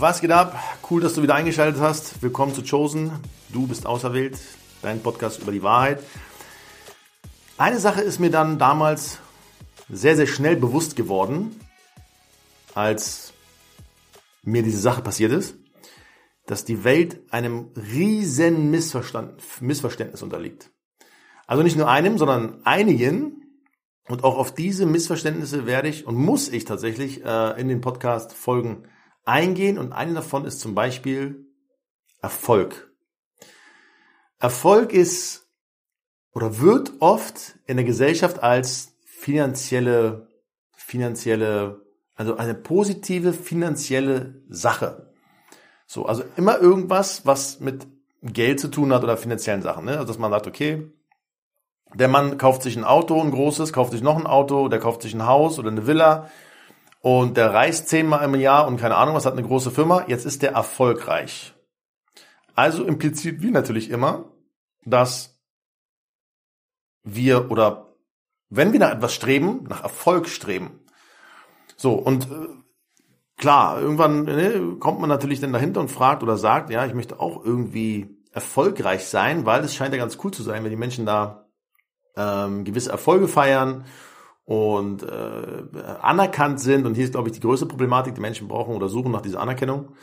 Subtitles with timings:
[0.00, 0.58] Was geht ab?
[0.90, 2.22] Cool, dass du wieder eingeschaltet hast.
[2.22, 3.12] Willkommen zu Chosen.
[3.50, 4.38] Du bist auserwählt.
[4.80, 6.02] Dein Podcast über die Wahrheit.
[7.58, 9.18] Eine Sache ist mir dann damals
[9.90, 11.54] sehr, sehr schnell bewusst geworden,
[12.74, 13.34] als
[14.42, 15.56] mir diese Sache passiert ist,
[16.46, 20.70] dass die Welt einem riesen Missverständnis unterliegt.
[21.46, 23.42] Also nicht nur einem, sondern einigen.
[24.08, 28.86] Und auch auf diese Missverständnisse werde ich und muss ich tatsächlich äh, in den Podcast-Folgen
[29.30, 29.78] eingehen.
[29.78, 31.46] Und eine davon ist zum Beispiel
[32.20, 32.92] Erfolg.
[34.38, 35.48] Erfolg ist
[36.32, 40.28] oder wird oft in der Gesellschaft als finanzielle,
[40.72, 41.82] finanzielle,
[42.14, 45.12] also eine positive finanzielle Sache.
[45.86, 47.86] So, also immer irgendwas, was mit
[48.22, 49.86] Geld zu tun hat oder finanziellen Sachen.
[49.86, 49.92] Ne?
[49.92, 50.90] Also dass man sagt, okay,
[51.94, 55.02] der Mann kauft sich ein Auto, ein großes, kauft sich noch ein Auto, der kauft
[55.02, 56.30] sich ein Haus oder eine Villa
[57.00, 60.04] und der reist zehnmal im Jahr und keine Ahnung was, hat eine große Firma.
[60.06, 61.54] Jetzt ist der erfolgreich.
[62.54, 64.26] Also impliziert wie natürlich immer,
[64.84, 65.40] dass
[67.02, 67.94] wir oder
[68.50, 70.80] wenn wir nach etwas streben, nach Erfolg streben.
[71.76, 72.48] So, und äh,
[73.38, 77.18] klar, irgendwann ne, kommt man natürlich dann dahinter und fragt oder sagt, ja, ich möchte
[77.20, 81.06] auch irgendwie erfolgreich sein, weil es scheint ja ganz cool zu sein, wenn die Menschen
[81.06, 81.48] da
[82.16, 83.86] ähm, gewisse Erfolge feiern
[84.50, 85.62] und äh,
[86.02, 86.84] anerkannt sind.
[86.84, 89.40] Und hier ist, glaube ich, die größte Problematik, die Menschen brauchen oder suchen nach dieser
[89.40, 89.94] Anerkennung.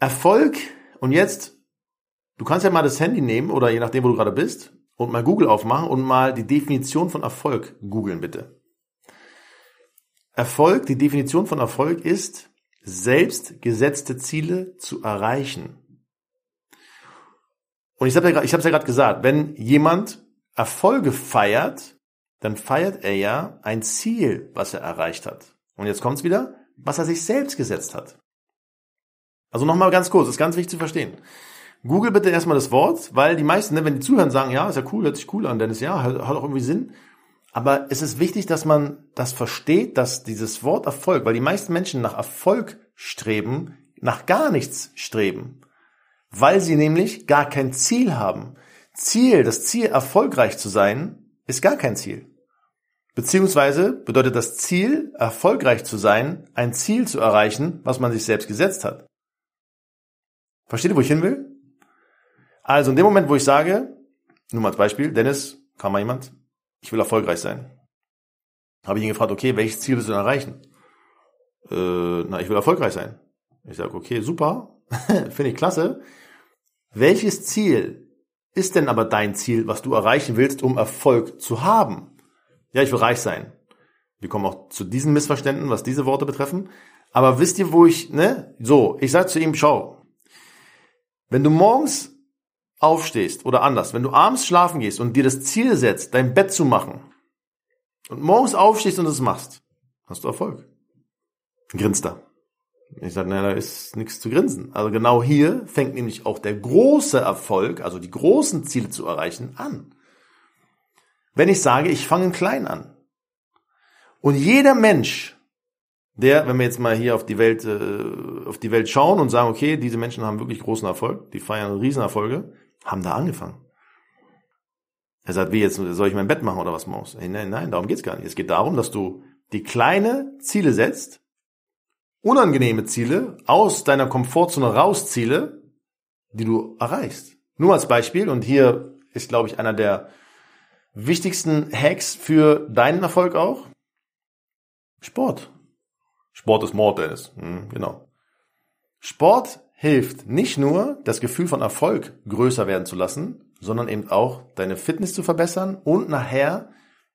[0.00, 0.56] Erfolg,
[0.98, 1.56] und jetzt,
[2.36, 5.12] du kannst ja mal das Handy nehmen oder je nachdem, wo du gerade bist, und
[5.12, 8.60] mal Google aufmachen und mal die Definition von Erfolg googeln, bitte.
[10.32, 12.50] Erfolg, die Definition von Erfolg ist,
[12.82, 15.78] selbst gesetzte Ziele zu erreichen.
[17.98, 20.26] Und ich habe ja, ich ja gerade gesagt, wenn jemand
[20.56, 21.95] Erfolge feiert,
[22.40, 25.54] dann feiert er ja ein Ziel, was er erreicht hat.
[25.76, 28.18] Und jetzt kommt's wieder, was er sich selbst gesetzt hat.
[29.50, 31.14] Also nochmal ganz kurz, ist ganz wichtig zu verstehen.
[31.86, 34.76] Google bitte erstmal das Wort, weil die meisten, ne, wenn die zuhören, sagen, ja, ist
[34.76, 36.92] ja cool, hört sich cool an, Dennis, ja, hat, hat auch irgendwie Sinn.
[37.52, 41.72] Aber es ist wichtig, dass man das versteht, dass dieses Wort Erfolg, weil die meisten
[41.72, 45.62] Menschen nach Erfolg streben, nach gar nichts streben.
[46.30, 48.56] Weil sie nämlich gar kein Ziel haben.
[48.92, 52.30] Ziel, das Ziel, erfolgreich zu sein, ist gar kein Ziel.
[53.14, 58.46] Beziehungsweise bedeutet das Ziel, erfolgreich zu sein, ein Ziel zu erreichen, was man sich selbst
[58.46, 59.06] gesetzt hat.
[60.66, 61.50] Versteht ihr, wo ich hin will?
[62.62, 63.96] Also in dem Moment, wo ich sage,
[64.52, 66.32] nur mal als Beispiel, Dennis, kam mal jemand,
[66.80, 67.70] ich will erfolgreich sein.
[68.84, 70.62] Habe ich ihn gefragt, okay, welches Ziel willst du denn erreichen?
[71.70, 73.18] Äh, na, ich will erfolgreich sein.
[73.64, 74.76] Ich sage, okay, super,
[75.30, 76.02] finde ich klasse.
[76.92, 78.05] Welches Ziel
[78.56, 82.16] ist denn aber dein Ziel, was du erreichen willst, um Erfolg zu haben?
[82.72, 83.52] Ja, ich will reich sein.
[84.18, 86.70] Wir kommen auch zu diesen Missverständnissen, was diese Worte betreffen.
[87.12, 88.54] Aber wisst ihr, wo ich, ne?
[88.58, 90.02] So, ich sage zu ihm, schau,
[91.28, 92.12] wenn du morgens
[92.78, 96.52] aufstehst oder anders, wenn du abends schlafen gehst und dir das Ziel setzt, dein Bett
[96.52, 97.00] zu machen
[98.08, 99.62] und morgens aufstehst und es machst,
[100.06, 100.68] hast du Erfolg.
[101.68, 102.25] Grinst da.
[103.00, 104.74] Ich sage, na, da ist nichts zu grinsen.
[104.74, 109.54] Also genau hier fängt nämlich auch der große Erfolg, also die großen Ziele zu erreichen,
[109.56, 109.94] an.
[111.34, 112.96] Wenn ich sage, ich fange klein an.
[114.20, 115.36] Und jeder Mensch,
[116.14, 119.28] der, wenn wir jetzt mal hier auf die Welt, äh, auf die Welt schauen und
[119.28, 122.52] sagen, okay, diese Menschen haben wirklich großen Erfolg, die feiern Riesenerfolge,
[122.84, 123.60] haben da angefangen.
[125.24, 127.16] Er sagt, wie jetzt, soll ich mein Bett machen oder was muss?
[127.20, 128.26] Nein, nein, darum geht's gar nicht.
[128.26, 131.20] Es geht darum, dass du die kleine Ziele setzt,
[132.26, 135.62] unangenehme Ziele, aus deiner Komfortzone raus Ziele,
[136.32, 137.36] die du erreichst.
[137.56, 140.10] Nur als Beispiel, und hier ist, glaube ich, einer der
[140.92, 143.68] wichtigsten Hacks für deinen Erfolg auch.
[145.00, 145.52] Sport.
[146.32, 147.32] Sport ist Mord, Dennis.
[147.36, 148.08] Hm, genau.
[148.98, 154.42] Sport hilft nicht nur, das Gefühl von Erfolg größer werden zu lassen, sondern eben auch
[154.56, 156.70] deine Fitness zu verbessern und nachher,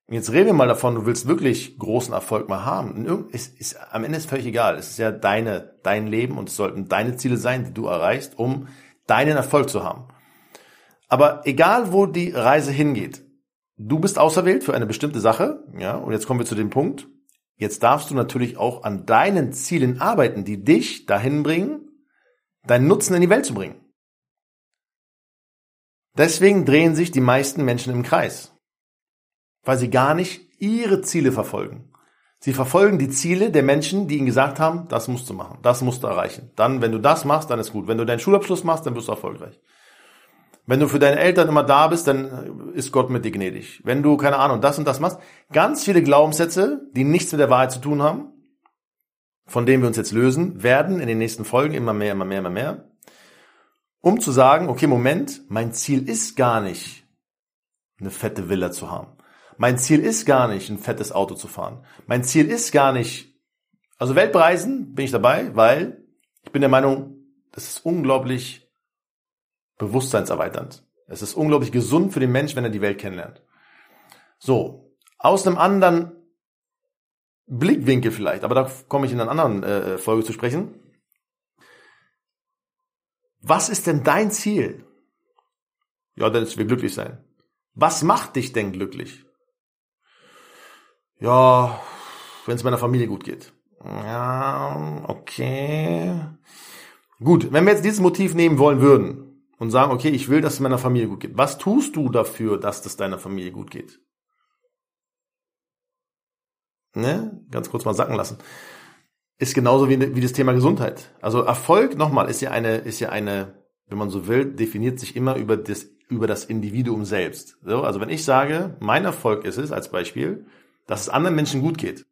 [0.09, 3.29] jetzt reden wir mal davon, du willst wirklich großen Erfolg mal haben.
[3.31, 4.77] Es ist, am Ende ist völlig egal.
[4.77, 8.37] Es ist ja deine, dein Leben und es sollten deine Ziele sein, die du erreichst,
[8.37, 8.67] um
[9.07, 10.07] deinen Erfolg zu haben.
[11.07, 13.25] Aber egal, wo die Reise hingeht,
[13.77, 17.07] du bist auserwählt für eine bestimmte Sache, ja, und jetzt kommen wir zu dem Punkt.
[17.57, 21.89] Jetzt darfst du natürlich auch an deinen Zielen arbeiten, die dich dahin bringen,
[22.65, 23.75] deinen Nutzen in die Welt zu bringen.
[26.17, 28.57] Deswegen drehen sich die meisten Menschen im Kreis,
[29.63, 31.91] weil sie gar nicht ihre Ziele verfolgen.
[32.39, 35.81] Sie verfolgen die Ziele der Menschen, die ihnen gesagt haben, das musst du machen, das
[35.81, 36.49] musst du erreichen.
[36.55, 37.87] Dann, wenn du das machst, dann ist gut.
[37.87, 39.59] Wenn du deinen Schulabschluss machst, dann bist du erfolgreich.
[40.65, 43.81] Wenn du für deine Eltern immer da bist, dann ist Gott mit dir gnädig.
[43.83, 45.19] Wenn du, keine Ahnung, das und das machst,
[45.51, 48.29] ganz viele Glaubenssätze, die nichts mit der Wahrheit zu tun haben,
[49.45, 52.39] von dem wir uns jetzt lösen werden in den nächsten Folgen immer mehr, immer mehr,
[52.39, 52.91] immer mehr,
[53.99, 57.05] um zu sagen, okay, Moment, mein Ziel ist gar nicht,
[57.99, 59.17] eine fette Villa zu haben.
[59.61, 61.85] Mein Ziel ist gar nicht, ein fettes Auto zu fahren.
[62.07, 63.39] Mein Ziel ist gar nicht,
[63.99, 66.03] also Weltreisen bin ich dabei, weil
[66.41, 68.67] ich bin der Meinung, das ist unglaublich
[69.77, 70.83] bewusstseinserweiternd.
[71.05, 73.43] Es ist unglaublich gesund für den Mensch, wenn er die Welt kennenlernt.
[74.39, 76.11] So, aus einem anderen
[77.45, 80.73] Blickwinkel vielleicht, aber da komme ich in einer anderen äh, Folge zu sprechen.
[83.41, 84.87] Was ist denn dein Ziel?
[86.15, 87.23] Ja, dass wir glücklich sein.
[87.75, 89.23] Was macht dich denn glücklich?
[91.21, 91.79] Ja,
[92.47, 93.53] wenn es meiner Familie gut geht.
[93.85, 96.19] Ja, okay.
[97.23, 100.53] Gut, wenn wir jetzt dieses Motiv nehmen wollen würden und sagen, okay, ich will, dass
[100.53, 101.37] es meiner Familie gut geht.
[101.37, 103.99] Was tust du dafür, dass es deiner Familie gut geht?
[106.95, 107.45] Ne?
[107.51, 108.39] Ganz kurz mal sacken lassen.
[109.37, 111.11] Ist genauso wie, wie das Thema Gesundheit.
[111.21, 115.15] Also Erfolg, nochmal, ist ja eine, ist ja eine, wenn man so will, definiert sich
[115.15, 117.57] immer über das, über das Individuum selbst.
[117.63, 120.47] So, also wenn ich sage, mein Erfolg ist es, als Beispiel,
[120.87, 122.05] dass es anderen Menschen gut geht,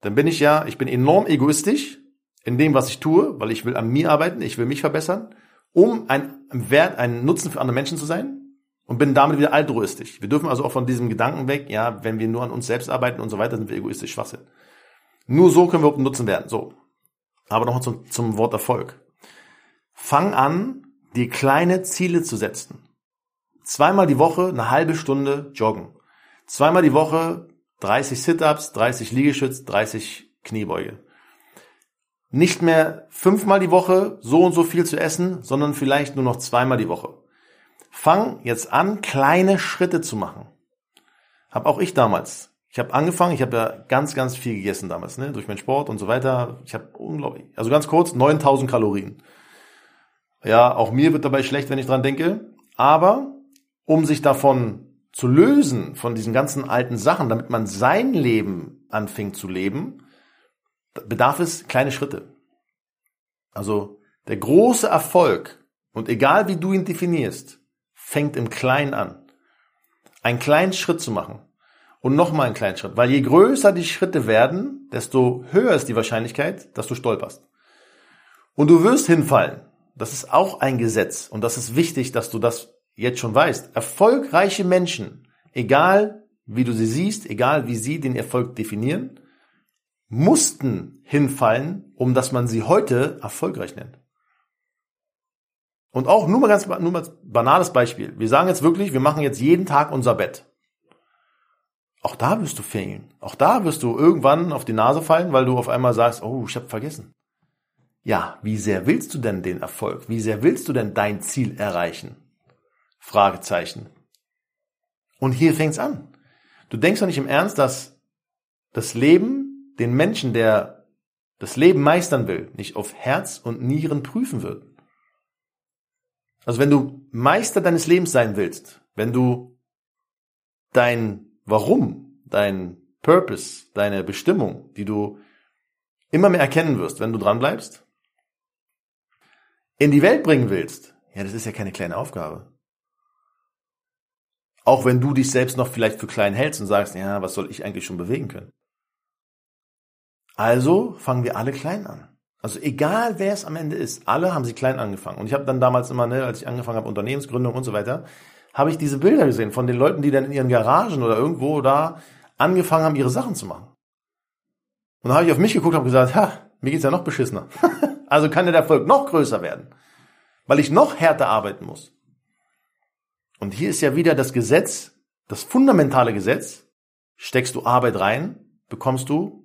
[0.00, 1.98] dann bin ich ja, ich bin enorm egoistisch
[2.44, 5.34] in dem, was ich tue, weil ich will an mir arbeiten, ich will mich verbessern,
[5.72, 8.38] um ein Wert, ein Nutzen für andere Menschen zu sein
[8.86, 10.20] und bin damit wieder altruistisch.
[10.20, 12.88] Wir dürfen also auch von diesem Gedanken weg, ja, wenn wir nur an uns selbst
[12.88, 14.40] arbeiten und so weiter, sind wir egoistisch Schwachsinn.
[15.26, 16.48] Nur so können wir auch Nutzen werden.
[16.48, 16.72] So.
[17.48, 18.98] Aber noch zum, zum Wort Erfolg.
[19.92, 22.82] Fang an, dir kleine Ziele zu setzen.
[23.62, 25.94] Zweimal die Woche eine halbe Stunde joggen.
[26.46, 27.47] Zweimal die Woche
[27.80, 30.98] 30 Sit-ups, 30 Liegestütz, 30 Kniebeuge.
[32.30, 36.36] Nicht mehr fünfmal die Woche so und so viel zu essen, sondern vielleicht nur noch
[36.36, 37.14] zweimal die Woche.
[37.90, 40.46] Fang jetzt an, kleine Schritte zu machen.
[41.50, 42.54] Hab auch ich damals.
[42.70, 45.88] Ich habe angefangen, ich habe ja ganz, ganz viel gegessen damals, ne, durch meinen Sport
[45.88, 46.60] und so weiter.
[46.64, 49.22] Ich habe unglaublich, also ganz kurz, 9000 Kalorien.
[50.44, 52.52] Ja, auch mir wird dabei schlecht, wenn ich dran denke.
[52.76, 53.32] Aber
[53.86, 54.87] um sich davon
[55.18, 60.06] zu lösen von diesen ganzen alten Sachen, damit man sein Leben anfängt zu leben,
[61.08, 62.36] bedarf es kleine Schritte.
[63.50, 65.58] Also der große Erfolg,
[65.92, 67.58] und egal wie du ihn definierst,
[67.94, 69.26] fängt im Kleinen an.
[70.22, 71.40] Einen kleinen Schritt zu machen.
[71.98, 72.96] Und nochmal einen kleinen Schritt.
[72.96, 77.42] Weil je größer die Schritte werden, desto höher ist die Wahrscheinlichkeit, dass du stolperst.
[78.54, 79.62] Und du wirst hinfallen.
[79.96, 81.26] Das ist auch ein Gesetz.
[81.26, 86.72] Und das ist wichtig, dass du das jetzt schon weißt, erfolgreiche Menschen, egal wie du
[86.72, 89.20] sie siehst, egal wie sie den Erfolg definieren,
[90.08, 94.00] mussten hinfallen, um dass man sie heute erfolgreich nennt.
[95.90, 98.18] Und auch nur mal ganz nur mal banales Beispiel.
[98.18, 100.44] Wir sagen jetzt wirklich, wir machen jetzt jeden Tag unser Bett.
[102.02, 103.14] Auch da wirst du fehlen.
[103.20, 106.44] Auch da wirst du irgendwann auf die Nase fallen, weil du auf einmal sagst, oh,
[106.48, 107.12] ich habe vergessen.
[108.02, 110.08] Ja, wie sehr willst du denn den Erfolg?
[110.08, 112.27] Wie sehr willst du denn dein Ziel erreichen?
[113.08, 113.88] Fragezeichen.
[115.18, 116.14] Und hier fängt's an.
[116.68, 117.98] Du denkst doch nicht im Ernst, dass
[118.74, 120.86] das Leben den Menschen, der
[121.38, 124.66] das Leben meistern will, nicht auf Herz und Nieren prüfen wird.
[126.44, 129.58] Also wenn du Meister deines Lebens sein willst, wenn du
[130.74, 135.18] dein Warum, dein Purpose, deine Bestimmung, die du
[136.10, 137.86] immer mehr erkennen wirst, wenn du dran bleibst,
[139.78, 142.57] in die Welt bringen willst, ja, das ist ja keine kleine Aufgabe.
[144.68, 147.50] Auch wenn du dich selbst noch vielleicht für klein hältst und sagst, ja, was soll
[147.50, 148.52] ich eigentlich schon bewegen können?
[150.36, 152.06] Also fangen wir alle klein an.
[152.42, 155.16] Also egal wer es am Ende ist, alle haben sie klein angefangen.
[155.16, 158.04] Und ich habe dann damals immer, ne, als ich angefangen habe, Unternehmensgründung und so weiter,
[158.52, 161.62] habe ich diese Bilder gesehen von den Leuten, die dann in ihren Garagen oder irgendwo
[161.62, 162.02] da
[162.36, 163.68] angefangen haben, ihre Sachen zu machen.
[165.02, 167.04] Und dann habe ich auf mich geguckt und habe gesagt, ha, mir geht's ja noch
[167.04, 167.48] beschissener.
[168.06, 169.74] also kann der Erfolg noch größer werden,
[170.46, 171.97] weil ich noch härter arbeiten muss.
[173.38, 174.92] Und hier ist ja wieder das Gesetz,
[175.28, 176.64] das fundamentale Gesetz.
[177.16, 179.44] Steckst du Arbeit rein, bekommst du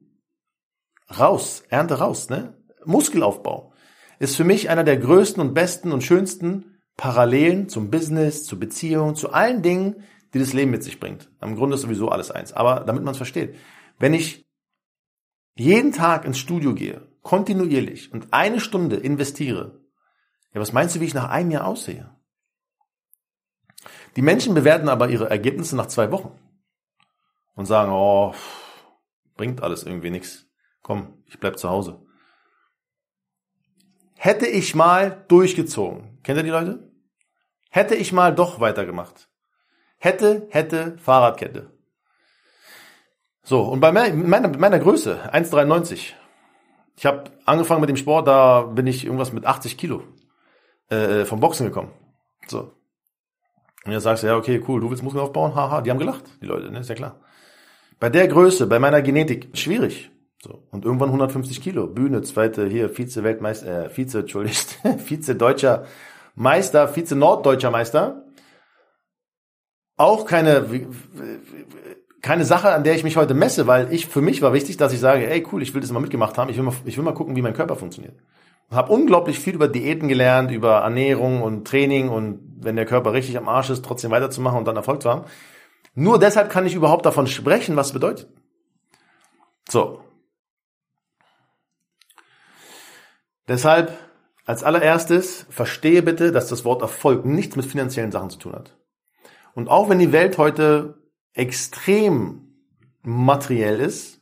[1.18, 2.58] raus, Ernte raus, ne?
[2.86, 3.74] Muskelaufbau
[4.20, 9.16] ist für mich einer der größten und besten und schönsten Parallelen zum Business, zur Beziehung,
[9.16, 11.30] zu allen Dingen, die das Leben mit sich bringt.
[11.40, 12.54] Am Grunde ist sowieso alles eins.
[12.54, 13.56] Aber damit man es versteht.
[14.00, 14.46] Wenn ich
[15.56, 19.82] jeden Tag ins Studio gehe, kontinuierlich und eine Stunde investiere,
[20.54, 22.16] ja, was meinst du, wie ich nach einem Jahr aussehe?
[24.16, 26.38] Die Menschen bewerten aber ihre Ergebnisse nach zwei Wochen
[27.56, 28.34] und sagen, oh,
[29.36, 30.48] bringt alles irgendwie nichts.
[30.82, 32.02] Komm, ich bleib zu Hause.
[34.16, 36.92] Hätte ich mal durchgezogen, kennt ihr die Leute?
[37.70, 39.30] Hätte ich mal doch weitergemacht.
[39.98, 41.72] Hätte, hätte, Fahrradkette.
[43.42, 46.14] So, und bei meiner, meiner Größe, 1,93,
[46.96, 50.04] Ich habe angefangen mit dem Sport, da bin ich irgendwas mit 80 Kilo
[50.90, 51.92] äh, vom Boxen gekommen.
[52.48, 52.72] So.
[53.86, 55.56] Und jetzt sagst du, ja, okay, cool, du willst Muskeln aufbauen?
[55.56, 56.80] Haha, die haben gelacht, die Leute, ne?
[56.80, 57.20] ist ja klar.
[58.00, 60.12] Bei der Größe, bei meiner Genetik, schwierig.
[60.42, 60.64] So.
[60.72, 61.88] Und irgendwann 150 Kilo.
[61.88, 65.86] Bühne, zweite, hier, Vize-Weltmeister, äh, Vize, entschuldigt, Vize-Deutscher
[66.36, 68.26] Meister, Vize-Norddeutscher Meister.
[69.96, 70.66] Auch keine,
[72.22, 74.92] keine Sache, an der ich mich heute messe, weil ich, für mich war wichtig, dass
[74.92, 77.04] ich sage, ey, cool, ich will das mal mitgemacht haben, ich will mal, ich will
[77.04, 78.16] mal gucken, wie mein Körper funktioniert.
[78.72, 83.38] Habe unglaublich viel über Diäten gelernt, über Ernährung und Training und wenn der Körper richtig
[83.38, 85.26] am Arsch ist, trotzdem weiterzumachen und dann Erfolg zu haben.
[85.96, 88.28] Nur deshalb kann ich überhaupt davon sprechen, was bedeutet.
[89.70, 90.02] So.
[93.48, 93.98] Deshalb
[94.46, 98.76] als allererstes verstehe bitte, dass das Wort Erfolg nichts mit finanziellen Sachen zu tun hat.
[99.54, 100.98] Und auch wenn die Welt heute
[101.34, 102.56] extrem
[103.04, 104.22] materiell ist,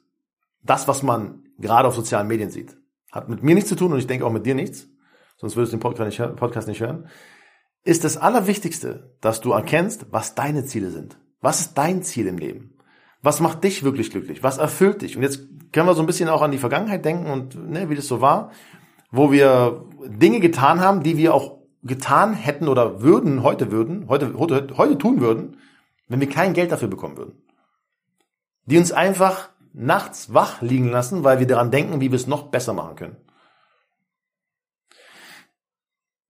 [0.63, 2.77] das, was man gerade auf sozialen Medien sieht,
[3.11, 4.87] hat mit mir nichts zu tun und ich denke auch mit dir nichts,
[5.37, 7.07] sonst würdest du den Podcast nicht, Podcast nicht hören,
[7.83, 11.17] ist das Allerwichtigste, dass du erkennst, was deine Ziele sind.
[11.41, 12.75] Was ist dein Ziel im Leben?
[13.23, 14.43] Was macht dich wirklich glücklich?
[14.43, 15.17] Was erfüllt dich?
[15.17, 17.95] Und jetzt können wir so ein bisschen auch an die Vergangenheit denken und ne, wie
[17.95, 18.51] das so war,
[19.11, 24.33] wo wir Dinge getan haben, die wir auch getan hätten oder würden, heute würden, heute,
[24.37, 25.57] heute, heute tun würden,
[26.07, 27.41] wenn wir kein Geld dafür bekommen würden.
[28.65, 32.49] Die uns einfach nachts wach liegen lassen, weil wir daran denken, wie wir es noch
[32.49, 33.17] besser machen können.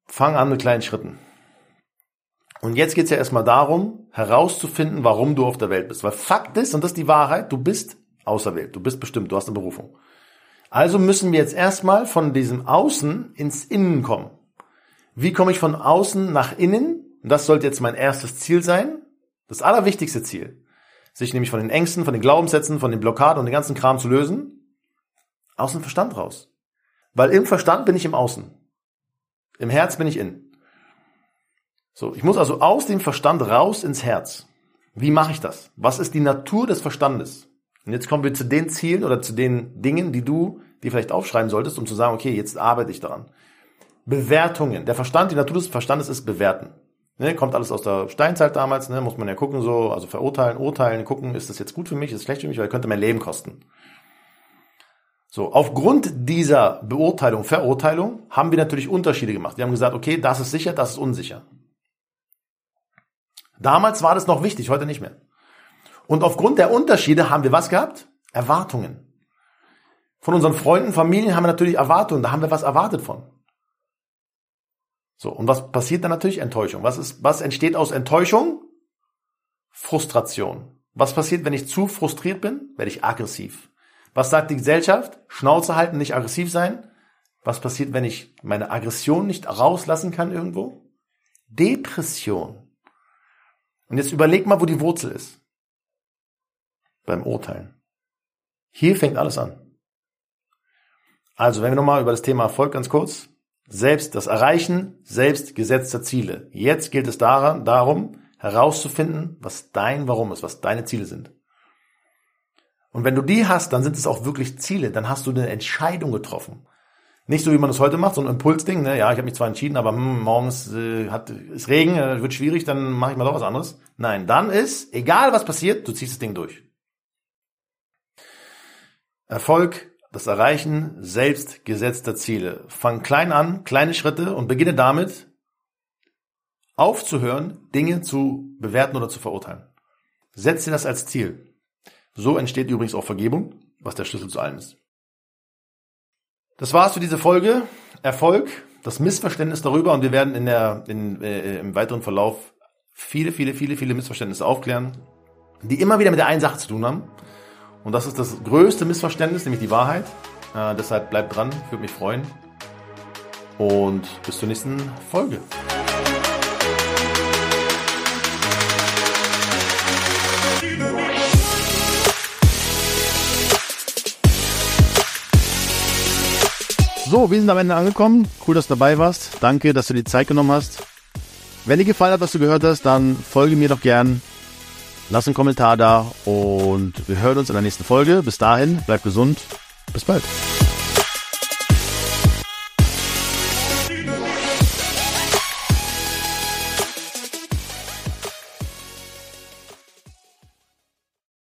[0.06, 1.20] Fang an mit kleinen Schritten.
[2.62, 6.04] Und jetzt geht's ja erstmal darum, herauszufinden, warum du auf der Welt bist.
[6.04, 9.36] Weil Fakt ist, und das ist die Wahrheit, du bist auserwählt, du bist bestimmt, du
[9.36, 9.98] hast eine Berufung.
[10.70, 14.30] Also müssen wir jetzt erstmal von diesem Außen ins Innen kommen.
[15.16, 17.18] Wie komme ich von außen nach innen?
[17.24, 19.02] Und das sollte jetzt mein erstes Ziel sein.
[19.48, 20.64] Das allerwichtigste Ziel.
[21.14, 24.00] Sich nämlich von den Ängsten, von den Glaubenssätzen, von den Blockaden und den ganzen Kram
[24.00, 24.78] zu lösen.
[25.58, 26.50] Aus dem Verstand raus.
[27.14, 28.52] Weil im Verstand bin ich im Außen.
[29.60, 30.56] Im Herz bin ich innen.
[31.94, 34.48] So, ich muss also aus dem Verstand raus ins Herz.
[34.96, 35.72] Wie mache ich das?
[35.76, 37.50] Was ist die Natur des Verstandes?
[37.86, 41.12] Und jetzt kommen wir zu den Zielen oder zu den Dingen, die du dir vielleicht
[41.12, 43.26] aufschreiben solltest, um zu sagen, okay, jetzt arbeite ich daran.
[44.06, 44.86] Bewertungen.
[44.86, 46.70] Der Verstand, die Natur des Verstandes ist bewerten.
[47.22, 50.58] Ne, kommt alles aus der Steinzeit damals, ne, muss man ja gucken, so, also verurteilen,
[50.58, 52.88] urteilen, gucken, ist das jetzt gut für mich, ist das schlecht für mich, weil könnte
[52.88, 53.64] mein Leben kosten.
[55.28, 59.58] So, aufgrund dieser Beurteilung, Verurteilung haben wir natürlich Unterschiede gemacht.
[59.58, 61.44] Wir haben gesagt, okay, das ist sicher, das ist unsicher.
[63.60, 65.22] Damals war das noch wichtig, heute nicht mehr.
[66.08, 68.08] Und aufgrund der Unterschiede haben wir was gehabt?
[68.34, 69.14] Erwartungen.
[70.22, 73.22] Von unseren Freunden, Familien haben wir natürlich Erwartungen, da haben wir was erwartet von.
[75.22, 76.40] So, und was passiert dann natürlich?
[76.40, 76.82] Enttäuschung.
[76.82, 78.64] Was ist, was entsteht aus Enttäuschung?
[79.70, 80.82] Frustration.
[80.96, 82.74] Was passiert, wenn ich zu frustriert bin?
[82.76, 83.70] Werde ich aggressiv.
[84.16, 85.20] Was sagt die Gesellschaft?
[85.28, 86.92] Schnauze halten, nicht aggressiv sein.
[87.44, 90.92] Was passiert, wenn ich meine Aggression nicht rauslassen kann irgendwo?
[91.50, 92.68] Depression.
[93.90, 95.40] Und jetzt überleg mal, wo die Wurzel ist.
[97.06, 97.80] Beim Urteilen.
[98.72, 99.78] Hier fängt alles an.
[101.36, 103.31] Also, wenn wir nochmal über das Thema Erfolg ganz kurz.
[103.74, 106.50] Selbst das Erreichen selbst gesetzter Ziele.
[106.52, 111.32] Jetzt gilt es daran, darum, herauszufinden, was dein Warum ist, was deine Ziele sind.
[112.92, 114.92] Und wenn du die hast, dann sind es auch wirklich Ziele.
[114.92, 116.68] Dann hast du eine Entscheidung getroffen.
[117.28, 118.82] Nicht so, wie man das heute macht, so ein Impulsding.
[118.82, 118.98] Ne?
[118.98, 122.34] Ja, ich habe mich zwar entschieden, aber hm, morgens äh, hat, ist Regen, äh, wird
[122.34, 123.80] schwierig, dann mache ich mal doch was anderes.
[123.96, 126.62] Nein, dann ist, egal was passiert, du ziehst das Ding durch.
[129.28, 132.66] Erfolg, das Erreichen selbst gesetzter Ziele.
[132.68, 135.32] Fang klein an, kleine Schritte und beginne damit,
[136.76, 139.64] aufzuhören, Dinge zu bewerten oder zu verurteilen.
[140.34, 141.56] Setze das als Ziel.
[142.14, 144.78] So entsteht übrigens auch Vergebung, was der Schlüssel zu allem ist.
[146.58, 147.64] Das war's für diese Folge.
[148.04, 148.50] Erfolg,
[148.84, 152.54] das Missverständnis darüber und wir werden in der, in, äh, im weiteren Verlauf
[152.94, 154.98] viele, viele, viele, viele Missverständnisse aufklären,
[155.62, 157.04] die immer wieder mit der einen Sache zu tun haben.
[157.84, 160.06] Und das ist das größte Missverständnis, nämlich die Wahrheit.
[160.56, 162.22] Äh, deshalb bleibt dran, würde mich freuen.
[163.58, 164.78] Und bis zur nächsten
[165.10, 165.40] Folge.
[177.10, 178.26] So, wir sind am Ende angekommen.
[178.48, 179.32] Cool, dass du dabei warst.
[179.42, 180.82] Danke, dass du dir Zeit genommen hast.
[181.66, 184.22] Wenn dir gefallen hat, was du gehört hast, dann folge mir doch gern.
[185.12, 188.24] Lass einen Kommentar da und wir hören uns in der nächsten Folge.
[188.24, 189.40] Bis dahin, bleib gesund.
[189.92, 190.24] Bis bald.